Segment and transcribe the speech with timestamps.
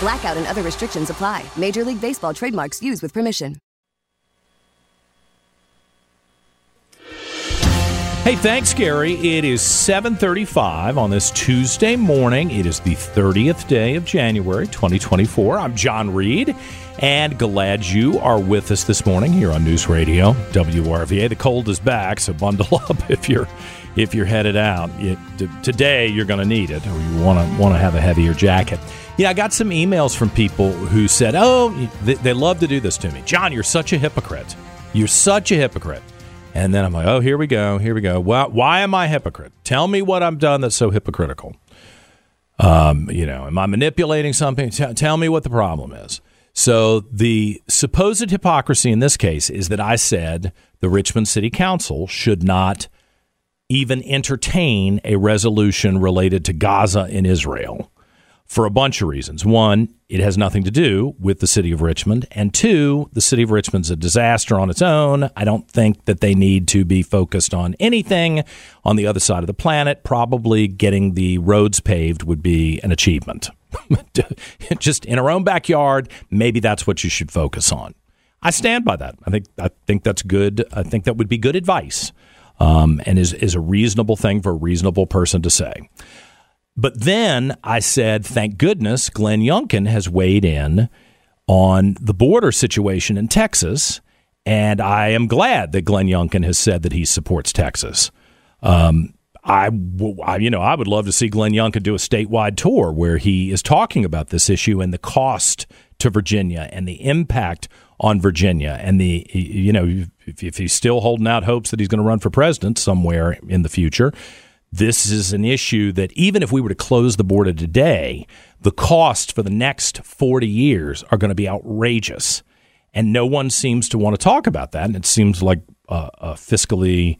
[0.00, 1.44] Blackout and other restrictions apply.
[1.56, 3.56] Major League Baseball trademarks used with permission.
[8.24, 9.14] Hey, thanks, Gary.
[9.14, 12.50] It is 7:35 on this Tuesday morning.
[12.50, 15.58] It is the 30th day of January, 2024.
[15.58, 16.54] I'm John Reid,
[17.00, 21.28] and glad you are with us this morning here on News Radio WRVA.
[21.28, 23.48] The cold is back, so bundle up if you're
[23.96, 24.90] if you're headed out.
[24.98, 27.94] It, t- today, you're going to need it, or you want to want to have
[27.94, 28.80] a heavier jacket.
[29.16, 31.70] Yeah, I got some emails from people who said, "Oh,
[32.02, 33.52] they, they love to do this to me, John.
[33.52, 34.56] You're such a hypocrite.
[34.92, 36.02] You're such a hypocrite."
[36.54, 38.18] And then I'm like, oh, here we go, here we go.
[38.18, 39.52] Why, why am I hypocrite?
[39.62, 41.54] Tell me what I've done that's so hypocritical.
[42.58, 44.70] Um, you know, am I manipulating something?
[44.70, 46.20] T- tell me what the problem is.
[46.52, 52.06] So the supposed hypocrisy in this case is that I said the Richmond City Council
[52.06, 52.88] should not
[53.70, 57.90] even entertain a resolution related to Gaza and Israel
[58.50, 59.44] for a bunch of reasons.
[59.44, 62.26] One, it has nothing to do with the city of Richmond.
[62.32, 65.30] And two, the city of Richmond's a disaster on its own.
[65.36, 68.42] I don't think that they need to be focused on anything
[68.84, 70.02] on the other side of the planet.
[70.02, 73.50] Probably getting the roads paved would be an achievement.
[74.80, 77.94] Just in our own backyard, maybe that's what you should focus on.
[78.42, 79.14] I stand by that.
[79.24, 80.64] I think I think that's good.
[80.72, 82.10] I think that would be good advice,
[82.60, 85.88] um, and is is a reasonable thing for a reasonable person to say.
[86.76, 90.88] But then I said, thank goodness Glenn Youngkin has weighed in
[91.46, 94.00] on the border situation in Texas.
[94.46, 98.10] And I am glad that Glenn Youngkin has said that he supports Texas.
[98.62, 99.70] Um, I,
[100.24, 103.18] I, you know, I would love to see Glenn Youngkin do a statewide tour where
[103.18, 105.66] he is talking about this issue and the cost
[105.98, 107.68] to Virginia and the impact
[108.00, 112.00] on Virginia and the, you know, if, he's still holding out hopes that he's going
[112.00, 114.12] to run for president somewhere in the future,
[114.72, 118.26] this is an issue that even if we were to close the border today,
[118.60, 122.42] the costs for the next 40 years are going to be outrageous.
[122.94, 124.84] And no one seems to want to talk about that.
[124.84, 127.18] And it seems like a fiscally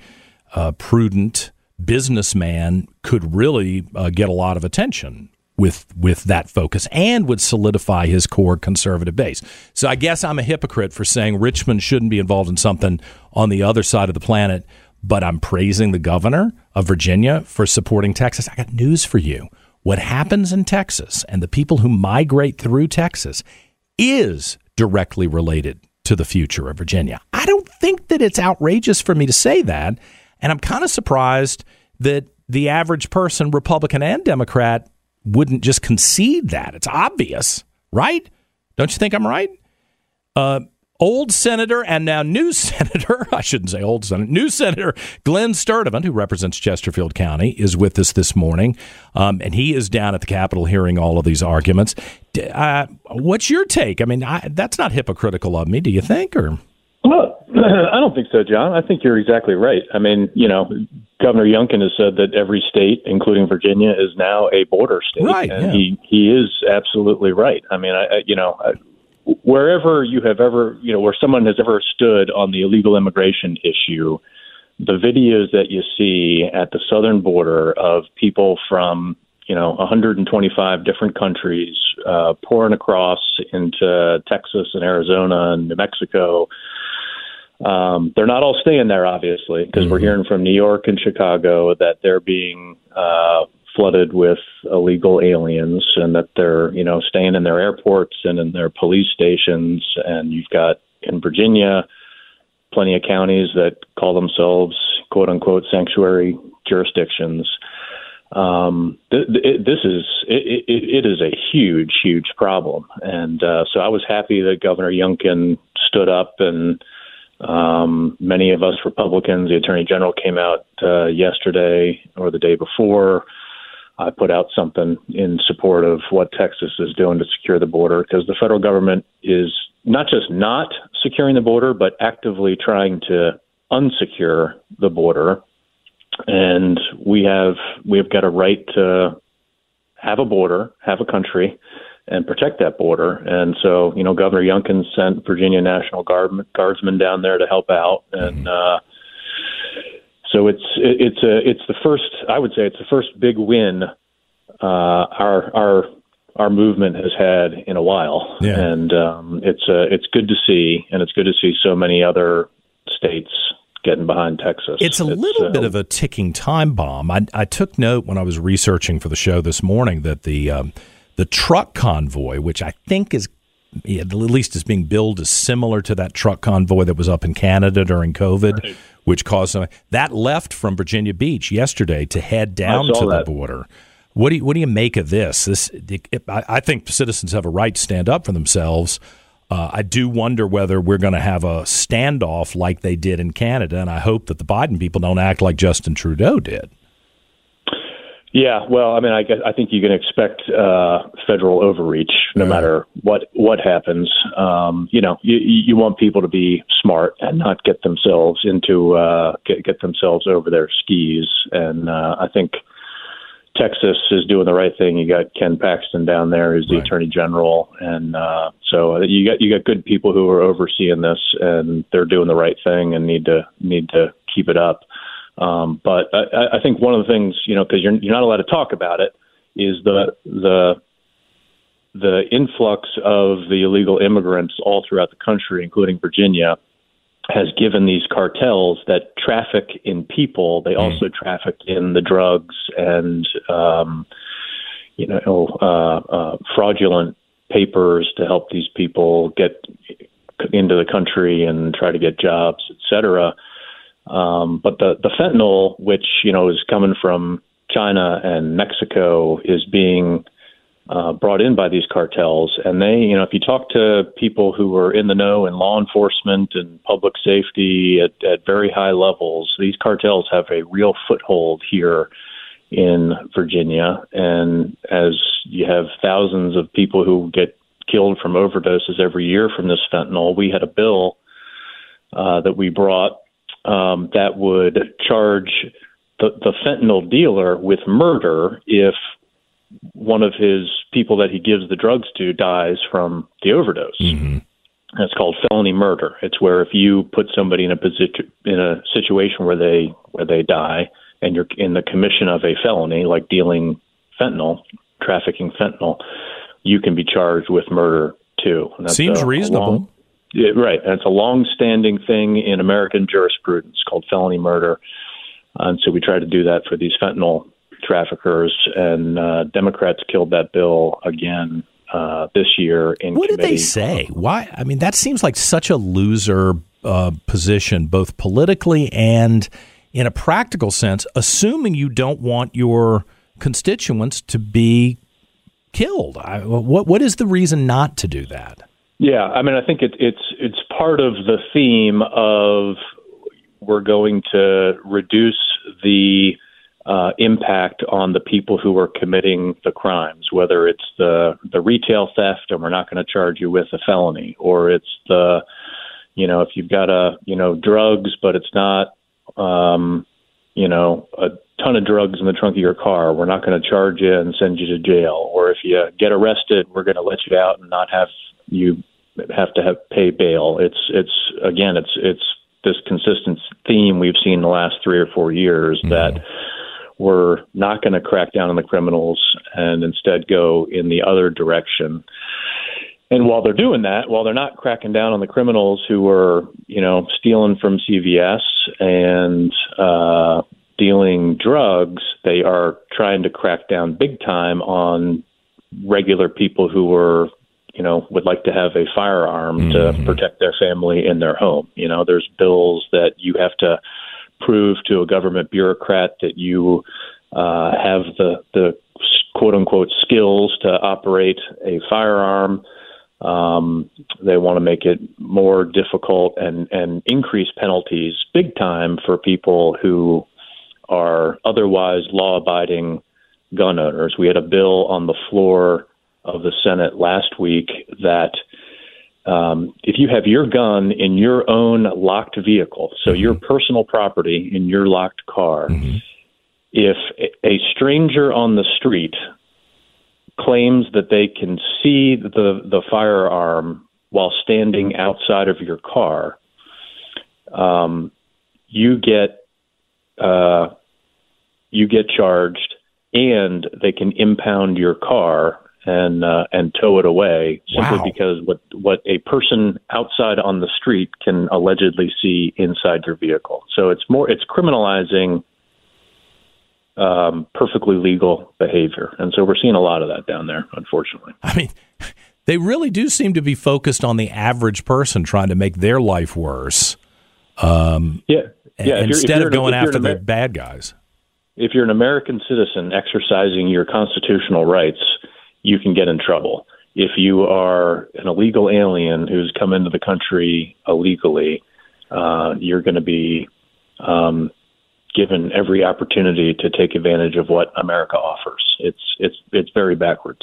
[0.54, 1.50] uh, prudent
[1.84, 7.40] businessman could really uh, get a lot of attention with with that focus and would
[7.40, 9.42] solidify his core conservative base.
[9.74, 13.00] So I guess I'm a hypocrite for saying Richmond shouldn't be involved in something
[13.32, 14.66] on the other side of the planet
[15.02, 18.48] but I'm praising the governor of Virginia for supporting Texas.
[18.48, 19.48] I got news for you.
[19.82, 23.42] What happens in Texas and the people who migrate through Texas
[23.96, 27.20] is directly related to the future of Virginia.
[27.32, 29.98] I don't think that it's outrageous for me to say that.
[30.40, 31.64] And I'm kind of surprised
[31.98, 34.88] that the average person, Republican and Democrat,
[35.24, 36.74] wouldn't just concede that.
[36.74, 38.28] It's obvious, right?
[38.76, 39.50] Don't you think I'm right?
[40.36, 40.60] Uh,
[41.00, 44.94] old senator and now new senator, I shouldn't say old senator, new senator
[45.24, 48.76] Glen Sturtevant, who represents Chesterfield County, is with us this morning.
[49.14, 51.94] Um, and he is down at the Capitol hearing all of these arguments.
[52.52, 54.00] Uh, what's your take?
[54.00, 56.36] I mean, I, that's not hypocritical of me, do you think?
[56.36, 56.58] Or
[57.04, 58.72] well, I don't think so, John.
[58.72, 59.82] I think you're exactly right.
[59.92, 60.70] I mean, you know,
[61.22, 65.50] Governor Youngkin has said that every state, including Virginia, is now a border state, right,
[65.50, 65.72] and yeah.
[65.72, 67.62] he he is absolutely right.
[67.70, 68.56] I mean, I, you know,
[69.42, 73.56] wherever you have ever, you know, where someone has ever stood on the illegal immigration
[73.62, 74.18] issue,
[74.78, 79.16] the videos that you see at the southern border of people from,
[79.46, 81.76] you know, 125 different countries
[82.06, 83.20] uh, pouring across
[83.52, 86.48] into Texas and Arizona and New Mexico.
[87.64, 89.92] Um, they're not all staying there, obviously, because mm-hmm.
[89.92, 93.44] we're hearing from New York and Chicago that they're being uh,
[93.76, 98.52] flooded with illegal aliens and that they're, you know, staying in their airports and in
[98.52, 99.86] their police stations.
[100.04, 101.86] And you've got in Virginia
[102.72, 104.76] plenty of counties that call themselves
[105.10, 107.50] quote unquote sanctuary jurisdictions.
[108.32, 113.64] Um, th- th- this is it, it, it is a huge, huge problem, and uh,
[113.72, 115.58] so I was happy that Governor Youngkin
[115.88, 116.80] stood up and
[117.40, 122.54] Um, many of us Republicans, the Attorney General came out uh, yesterday or the day
[122.54, 123.24] before.
[123.98, 128.02] I put out something in support of what Texas is doing to secure the border
[128.02, 129.52] because the federal government is
[129.84, 130.68] not just not
[131.02, 133.38] securing the border, but actively trying to
[133.70, 135.42] unsecure the border.
[136.26, 137.54] And we have
[137.84, 139.20] we have got a right to
[139.94, 141.58] have a border, have a country,
[142.08, 143.16] and protect that border.
[143.26, 147.70] And so, you know, Governor Youngkin sent Virginia National Guard Guardsmen down there to help
[147.70, 148.80] out, and uh,
[150.32, 153.82] so it's it's a it's the first I would say it's the first big win
[153.82, 155.84] uh, our our
[156.36, 158.58] our movement has had in a while, Yeah.
[158.58, 162.02] and um, it's uh, it's good to see, and it's good to see so many
[162.02, 162.48] other
[162.88, 163.30] states
[163.82, 164.76] getting behind Texas.
[164.80, 167.10] It's a little uh, bit of a ticking time bomb.
[167.10, 170.50] I, I took note when I was researching for the show this morning that the
[170.50, 170.72] um,
[171.20, 173.28] the truck convoy, which I think is
[173.84, 177.26] yeah, at least is being billed as similar to that truck convoy that was up
[177.26, 178.74] in Canada during COVID,
[179.04, 183.26] which caused some, that left from Virginia Beach yesterday to head down to that.
[183.26, 183.66] the border.
[184.14, 185.44] What do you, what do you make of this?
[185.44, 188.98] This it, I, I think citizens have a right to stand up for themselves.
[189.50, 193.34] Uh, I do wonder whether we're going to have a standoff like they did in
[193.34, 196.70] Canada, and I hope that the Biden people don't act like Justin Trudeau did.
[198.32, 202.44] Yeah, well, I mean, I guess I think you can expect uh, federal overreach no
[202.44, 202.50] Yeah.
[202.50, 204.08] matter what what happens.
[204.36, 208.94] Um, you know, you, you want people to be smart and not get themselves into
[208.96, 211.26] uh, get get themselves over their skis.
[211.50, 212.52] And uh, I think
[213.56, 214.96] Texas is doing the right thing.
[214.96, 216.86] You got Ken Paxton down there, who's the Right.
[216.86, 221.18] Attorney General, and uh, so you got you got good people who are overseeing this,
[221.40, 224.82] and they're doing the right thing and need to need to keep it up.
[225.40, 228.22] Um, but I, I think one of the things, you know, because you're you're not
[228.22, 229.14] allowed to talk about it,
[229.56, 230.74] is the the
[231.94, 236.56] the influx of the illegal immigrants all throughout the country, including Virginia,
[237.28, 240.62] has given these cartels that traffic in people.
[240.62, 244.06] They also traffic in the drugs and um,
[244.96, 247.16] you know uh, uh, fraudulent
[247.50, 249.64] papers to help these people get
[250.52, 253.34] into the country and try to get jobs, et cetera.
[254.10, 259.64] Um, but the the fentanyl, which you know is coming from China and Mexico, is
[259.64, 260.24] being
[260.90, 262.58] uh, brought in by these cartels.
[262.64, 265.54] And they, you know, if you talk to people who are in the know in
[265.54, 270.94] law enforcement and public safety at, at very high levels, these cartels have a real
[271.06, 272.10] foothold here
[272.72, 274.02] in Virginia.
[274.12, 275.12] And as
[275.44, 277.56] you have thousands of people who get
[277.88, 281.18] killed from overdoses every year from this fentanyl, we had a bill
[282.12, 283.18] uh, that we brought
[283.64, 285.50] um, that would charge
[286.18, 288.94] the, the fentanyl dealer with murder if
[289.92, 293.96] one of his people that he gives the drugs to dies from the overdose.
[294.98, 296.16] That's called felony murder.
[296.20, 300.26] It's where if you put somebody in a position in a situation where they where
[300.26, 300.90] they die,
[301.22, 303.80] and you're in the commission of a felony like dealing
[304.20, 304.62] fentanyl,
[305.00, 305.98] trafficking fentanyl,
[306.64, 308.70] you can be charged with murder too.
[308.88, 309.66] Seems a- a reasonable.
[309.70, 309.88] long-
[310.32, 310.80] yeah, right.
[310.84, 314.80] And it's a long-standing thing in American jurisprudence called felony murder.
[315.58, 317.50] And so we try to do that for these fentanyl
[317.82, 318.56] traffickers.
[318.76, 324.08] And uh, Democrats killed that bill again uh, this year in What did they say?
[324.12, 324.48] Why?
[324.54, 326.54] I mean, that seems like such a loser
[326.84, 329.48] uh, position, both politically and
[329.92, 333.04] in a practical sense, assuming you don't want your
[333.40, 334.98] constituents to be
[335.72, 336.16] killed.
[336.16, 338.69] I, what What is the reason not to do that?
[339.02, 342.76] Yeah, I mean, I think it, it's it's part of the theme of
[343.60, 345.40] we're going to reduce
[345.82, 346.32] the
[346.84, 352.10] uh, impact on the people who are committing the crimes, whether it's the the retail
[352.14, 355.40] theft and we're not going to charge you with a felony, or it's the
[356.14, 358.88] you know if you've got a you know drugs but it's not
[359.38, 360.04] um,
[360.52, 361.28] you know a
[361.64, 364.12] ton of drugs in the trunk of your car, we're not going to charge you
[364.12, 367.38] and send you to jail, or if you get arrested, we're going to let you
[367.38, 368.08] out and not have
[368.48, 368.82] you
[369.34, 370.58] have to have pay bail.
[370.60, 372.22] It's it's again it's it's
[372.64, 376.22] this consistent theme we've seen the last three or four years that
[376.98, 379.18] we're not going to crack down on the criminals
[379.54, 382.04] and instead go in the other direction.
[383.10, 386.42] And while they're doing that, while they're not cracking down on the criminals who are,
[386.66, 388.42] you know, stealing from CVS
[388.78, 390.42] and uh,
[390.78, 395.24] dealing drugs, they are trying to crack down big time on
[395.86, 397.28] regular people who are,
[397.74, 401.68] you know, would like to have a firearm to protect their family in their home.
[401.74, 403.80] You know, there's bills that you have to
[404.40, 406.82] prove to a government bureaucrat that you
[407.32, 408.78] uh, have the the
[409.34, 412.64] quote unquote skills to operate a firearm.
[413.20, 413.90] Um,
[414.24, 419.76] they want to make it more difficult and, and increase penalties big time for people
[419.80, 420.26] who
[420.88, 423.02] are otherwise law abiding
[423.54, 424.16] gun owners.
[424.18, 425.86] We had a bill on the floor
[426.24, 427.68] of the Senate last week
[428.02, 428.32] that
[429.26, 434.50] um, if you have your gun in your own locked vehicle, so your personal property
[434.52, 435.68] in your locked car,
[436.72, 436.96] if
[437.44, 439.14] a stranger on the street
[440.38, 446.38] claims that they can see the the firearm while standing outside of your car,
[447.52, 448.10] um,
[448.68, 449.44] you get
[450.18, 450.68] uh,
[451.70, 452.74] you get charged,
[453.12, 458.04] and they can impound your car and uh, and tow it away simply Wow.
[458.04, 463.64] because what what a person outside on the street can allegedly see inside your vehicle.
[463.74, 465.42] So it's more it's criminalizing
[466.96, 471.32] um, perfectly legal behavior, and so we're seeing a lot of that down there, unfortunately.
[471.42, 471.70] I mean,
[472.44, 476.00] they really do seem to be focused on the average person trying to make their
[476.00, 476.96] life worse
[477.58, 478.40] um, Yeah,
[478.78, 478.96] yeah.
[478.98, 480.94] if instead you're of going you're after an the bad guys.
[481.56, 484.98] if you're an American citizen exercising your constitutional rights,
[485.62, 486.66] you can get in trouble.
[486.94, 491.62] If you are an illegal alien who's come into the country illegally,
[492.10, 493.48] uh, you're going to be
[494.00, 494.50] um,
[495.14, 498.76] given every opportunity to take advantage of what America offers.
[498.80, 500.40] It's it's it's very backwards.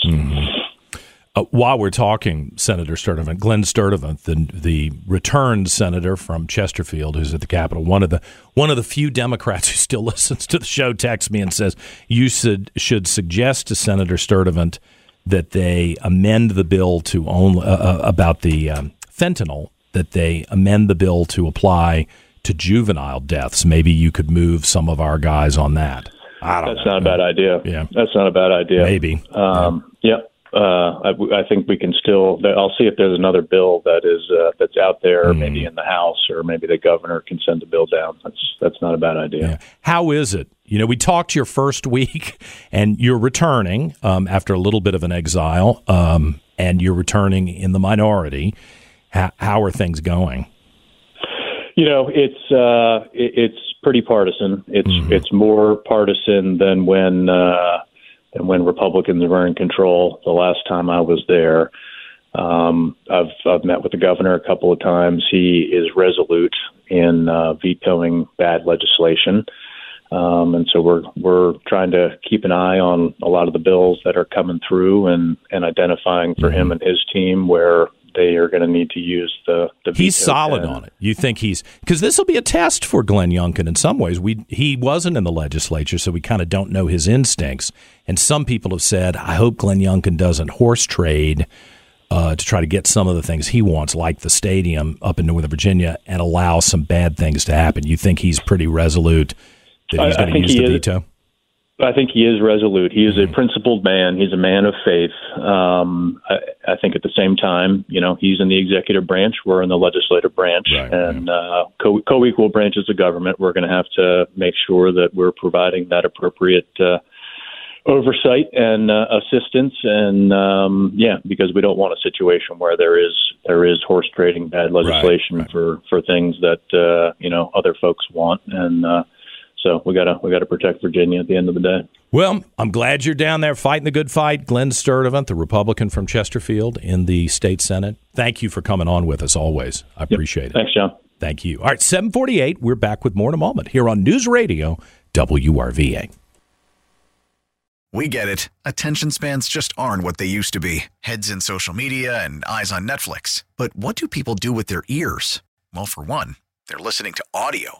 [1.35, 7.33] Uh, while we're talking, Senator Sturtevant, Glen Sturtevant, the the returned senator from Chesterfield, who's
[7.33, 8.21] at the Capitol, one of the
[8.55, 11.75] one of the few Democrats who still listens to the show, texts me and says
[12.07, 14.79] you should should suggest to Senator Sturtevant
[15.29, 20.45] that they amend the bill to only uh, uh, about the um, fentanyl that they
[20.49, 22.07] amend the bill to apply
[22.43, 23.65] to juvenile deaths.
[23.65, 26.09] Maybe you could move some of our guys on that.
[26.41, 26.75] I don't know.
[26.75, 26.91] That's know.
[26.93, 27.61] not a bad idea.
[27.65, 27.87] Yeah.
[27.91, 28.83] that's not a bad idea.
[28.83, 29.23] Maybe.
[29.31, 30.17] Um, yeah.
[30.53, 32.39] Uh, I, I think we can still.
[32.57, 35.39] I'll see if there's another bill that is uh, that's out there, Hmm.
[35.39, 38.17] maybe in the House, or maybe the governor can send the bill down.
[38.23, 39.41] That's that's not a bad idea.
[39.41, 39.57] Yeah.
[39.81, 40.47] How is it?
[40.65, 44.95] You know, we talked your first week, and you're returning um, after a little bit
[44.95, 48.53] of an exile, um, and you're returning in the minority.
[49.09, 50.47] How, how are things going?
[51.75, 54.63] You know, it's uh, it, it's pretty partisan.
[54.67, 55.13] It's Mm-hmm.
[55.13, 57.79] it's more partisan than when uh,
[58.37, 60.21] than when Republicans were in control.
[60.23, 61.71] The last time I was there,
[62.35, 65.25] um, I've I've met with the governor a couple of times.
[65.29, 66.55] He is resolute
[66.87, 69.45] in uh, vetoing bad legislation.
[70.11, 73.59] Um, and so we're we're trying to keep an eye on a lot of the
[73.59, 77.87] bills that are coming through and, and identifying for him and his team where
[78.17, 80.91] they are going to need to use the, the He's solid on it.
[80.97, 84.19] You think he's because this will be a test for Glenn Youngkin in some ways.
[84.19, 87.71] We he wasn't in the legislature, so we kind of don't know his instincts.
[88.07, 91.45] And some people have said, "I hope Glenn Youngkin doesn't horse trade."
[92.09, 95.19] Uh, to try to get some of the things he wants, like the stadium up
[95.19, 97.85] in Northern Virginia, and allow some bad things to happen.
[97.85, 99.33] You think he's pretty resolute
[99.91, 100.71] that he's going to use he the is.
[100.71, 101.05] veto?
[101.79, 102.91] I think he is resolute.
[102.91, 104.17] He is a principled man.
[104.17, 105.11] He's a man of faith.
[105.39, 109.35] Um, I, I think at the same time, you know, he's in the executive branch.
[109.45, 113.39] We're in the legislative branch, Right, and uh, co- co-equal branches of government.
[113.39, 116.97] We're going to have to make sure that we're providing that appropriate uh,
[117.85, 119.75] oversight and uh, assistance.
[119.83, 123.13] And um, yeah, because we don't want a situation where there is
[123.45, 125.51] there is horse trading bad legislation right.
[125.51, 128.83] for for things that uh, you know other folks want and.
[129.59, 131.89] So we gotta we gotta protect Virginia at the end of the day.
[132.11, 134.45] Well, I'm glad you're down there fighting the good fight.
[134.45, 137.97] Glen Sturtevant, the Republican from Chesterfield in the state senate.
[138.15, 139.83] Thank you for coming on with us always.
[139.97, 140.53] I appreciate it.
[140.53, 140.95] Thanks, John.
[141.19, 141.59] Thank you.
[141.59, 142.61] All right, 748.
[142.61, 144.77] We're back with more in a moment here on News Radio
[145.13, 146.11] WRVA.
[147.93, 148.49] We get it.
[148.63, 152.71] Attention spans just aren't what they used to be heads in social media and eyes
[152.71, 153.43] on Netflix.
[153.57, 155.41] But what do people do with their ears?
[155.73, 156.35] Well, for one,
[156.67, 157.79] they're listening to audio.